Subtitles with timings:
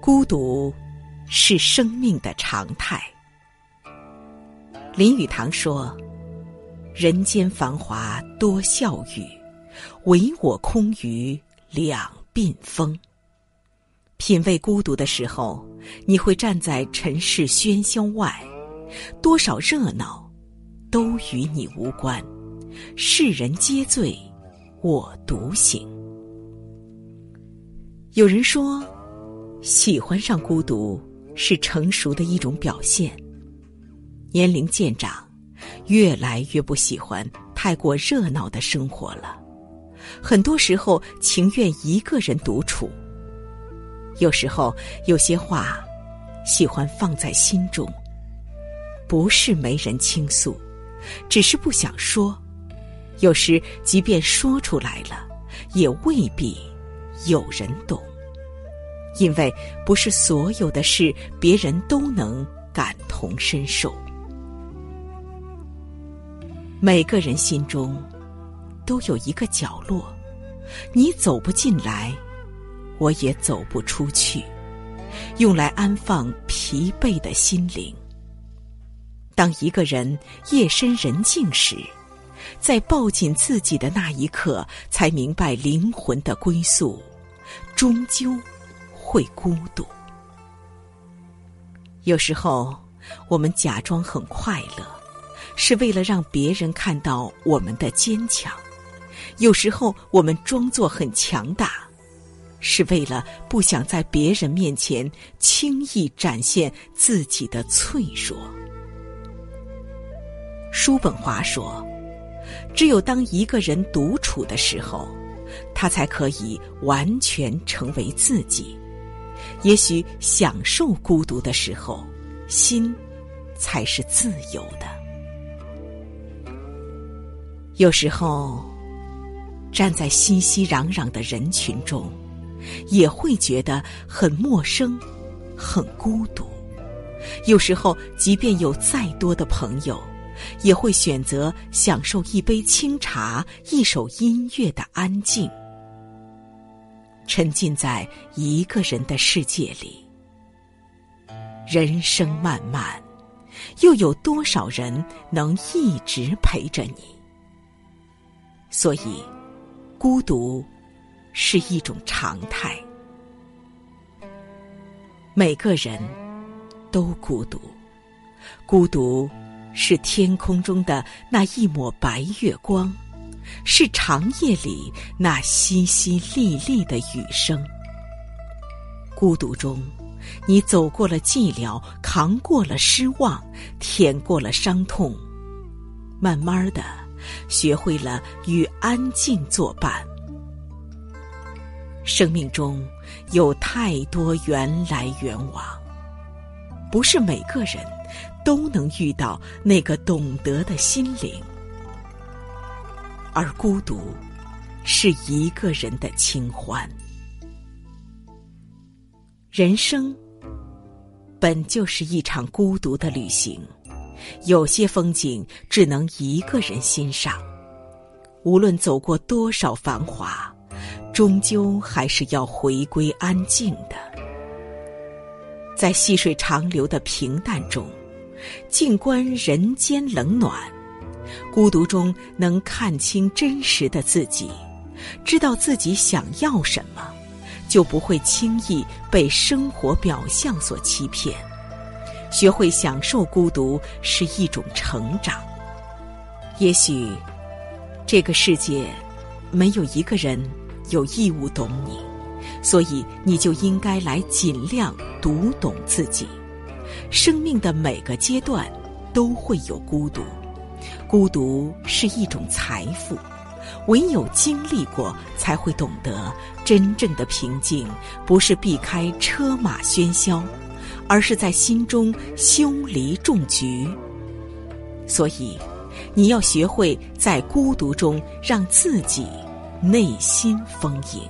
[0.00, 0.72] 孤独
[1.26, 3.02] 是生命的常态。
[4.94, 5.96] 林语堂说
[6.94, 9.26] ：“人间繁华多笑语，
[10.04, 11.36] 唯我空余
[11.70, 12.96] 两鬓风。”
[14.26, 15.62] 品味孤独的时候，
[16.06, 18.34] 你会站在尘世喧嚣外，
[19.20, 20.26] 多少热闹
[20.90, 22.24] 都与你无关，
[22.96, 24.16] 世人皆醉，
[24.80, 25.86] 我独醒。
[28.14, 28.82] 有人说，
[29.60, 30.98] 喜欢上孤独
[31.34, 33.14] 是成熟的一种表现。
[34.32, 35.22] 年龄渐长，
[35.88, 39.38] 越来越不喜欢太过热闹的生活了，
[40.22, 42.88] 很多时候情愿一个人独处。
[44.18, 44.74] 有时候
[45.06, 45.84] 有些话，
[46.46, 47.90] 喜欢放在心中，
[49.08, 50.58] 不是没人倾诉，
[51.28, 52.36] 只是不想说。
[53.20, 55.24] 有时即便说出来了，
[55.72, 56.58] 也未必
[57.26, 58.02] 有人懂，
[59.18, 59.52] 因为
[59.86, 63.94] 不是所有的事别人都能感同身受。
[66.80, 67.96] 每个人心中
[68.84, 70.04] 都有一个角落，
[70.92, 72.12] 你走不进来。
[72.98, 74.44] 我也走不出去，
[75.38, 77.94] 用来安放疲惫的心灵。
[79.34, 80.18] 当一个人
[80.50, 81.76] 夜深人静时，
[82.60, 87.02] 在抱紧自己的那一刻，才明白灵魂的归宿，
[87.74, 88.32] 终究
[88.92, 89.84] 会孤独。
[92.04, 92.76] 有时候，
[93.28, 94.86] 我们假装很快乐，
[95.56, 98.52] 是为了让别人看到我们的坚强；
[99.38, 101.88] 有时候，我们装作很强大。
[102.66, 108.38] 是为了不想在别人面前轻易展现自己的脆弱。
[110.72, 111.86] 叔本华说
[112.74, 115.06] ：“只有当一个人独处的时候，
[115.74, 118.74] 他才可以完全成为自己。
[119.62, 122.02] 也许享受孤独的时候，
[122.48, 122.94] 心
[123.54, 124.86] 才是自由的。
[127.76, 128.64] 有时候，
[129.70, 132.10] 站在熙熙攘攘的人群中。”
[132.88, 134.98] 也会觉得很陌生，
[135.56, 136.46] 很孤独。
[137.46, 139.98] 有时候，即便有再多的朋友，
[140.62, 145.50] 也会选择享受一杯清茶、一首音乐的安静，
[147.26, 150.04] 沉浸在一个人的世界里。
[151.66, 153.02] 人生漫漫，
[153.80, 157.02] 又有多少人能一直陪着你？
[158.68, 159.24] 所以，
[159.98, 160.62] 孤独。
[161.34, 162.80] 是一种常态，
[165.34, 166.00] 每个人
[166.92, 167.60] 都孤独。
[168.64, 169.28] 孤独
[169.74, 172.90] 是天空中的那一抹白月光，
[173.64, 177.62] 是长夜里那淅淅沥沥的雨声。
[179.16, 179.82] 孤独中，
[180.46, 183.42] 你走过了寂寥，扛过了失望，
[183.80, 185.12] 舔过了伤痛，
[186.20, 186.84] 慢慢的
[187.48, 190.06] 学会了与安静作伴。
[192.04, 192.86] 生命中
[193.32, 195.64] 有太多缘来缘往，
[196.92, 197.84] 不是每个人
[198.44, 201.42] 都能遇到那个懂得的心灵，
[203.32, 204.14] 而孤独
[204.84, 206.88] 是一个人的清欢。
[209.50, 210.14] 人生
[211.40, 213.66] 本就是一场孤独的旅行，
[214.44, 217.42] 有些风景只能一个人欣赏，
[218.42, 220.53] 无论走过多少繁华。
[221.14, 223.94] 终究还是要回归安静的，
[225.76, 227.86] 在细水长流的平淡中，
[228.68, 230.52] 静观人间冷暖；
[231.52, 234.50] 孤独中能看清真实的自己，
[235.24, 237.08] 知道自己想要什么，
[237.68, 241.32] 就不会轻易被生活表象所欺骗。
[242.32, 245.40] 学会享受孤独是一种成长。
[246.58, 247.08] 也许，
[248.04, 248.84] 这个世界
[249.52, 250.44] 没有一个人。
[250.90, 251.98] 有义务懂你，
[252.62, 256.26] 所以你就应该来尽量读懂自己。
[257.10, 258.70] 生命的每个阶段
[259.12, 260.22] 都会有孤独，
[261.08, 263.16] 孤独是一种财富。
[263.86, 266.32] 唯有经历过，才会懂得
[266.64, 267.86] 真正的平静，
[268.26, 270.42] 不是避开车马喧嚣，
[271.08, 273.88] 而是在心中修篱种菊。
[275.06, 275.58] 所以，
[276.12, 279.26] 你要学会在孤独中让自己。
[279.80, 281.22] 内心丰盈。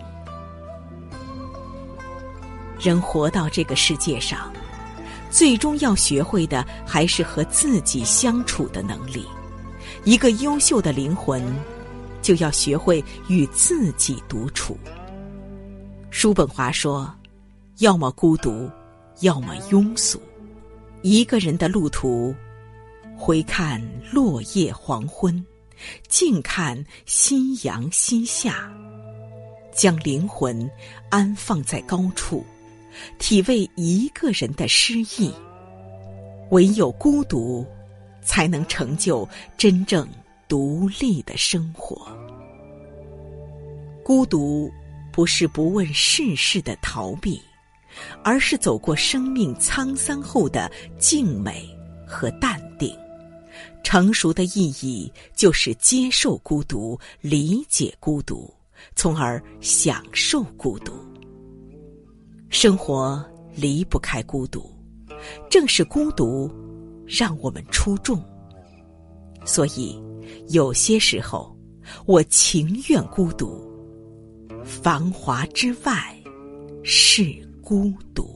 [2.80, 4.52] 人活到这个世界上，
[5.30, 9.26] 最终要学会的还是和自己相处的能力。
[10.04, 11.42] 一个优秀的灵魂，
[12.20, 14.76] 就要学会与自己独处。
[16.10, 17.12] 叔本华说
[17.80, 18.70] ：“要么孤独，
[19.20, 20.20] 要么庸俗。
[21.02, 22.34] 一个人的路途，
[23.16, 23.82] 回看
[24.12, 25.44] 落叶黄昏，
[26.08, 28.72] 静看夕阳西下。
[29.72, 30.70] 将灵魂
[31.10, 32.44] 安放在高处，
[33.18, 35.32] 体味一个人的诗意。
[36.50, 37.66] 唯有孤独。”
[38.26, 39.28] 才能成就
[39.58, 40.08] 真正
[40.48, 42.08] 独立的生活。
[44.02, 44.72] 孤独
[45.12, 47.38] 不是不问世事的逃避，
[48.22, 51.68] 而是走过生命沧桑后的静美
[52.08, 52.58] 和淡。
[53.82, 58.52] 成熟的意义就是接受孤独，理解孤独，
[58.96, 60.92] 从而享受孤独。
[62.48, 63.24] 生活
[63.54, 64.70] 离不开孤独，
[65.50, 66.50] 正是孤独。
[67.06, 68.18] 让我们出众，
[69.44, 70.02] 所以
[70.48, 71.54] 有些时候，
[72.06, 73.62] 我情愿孤独。
[74.64, 76.18] 繁华之外，
[76.82, 78.33] 是孤独。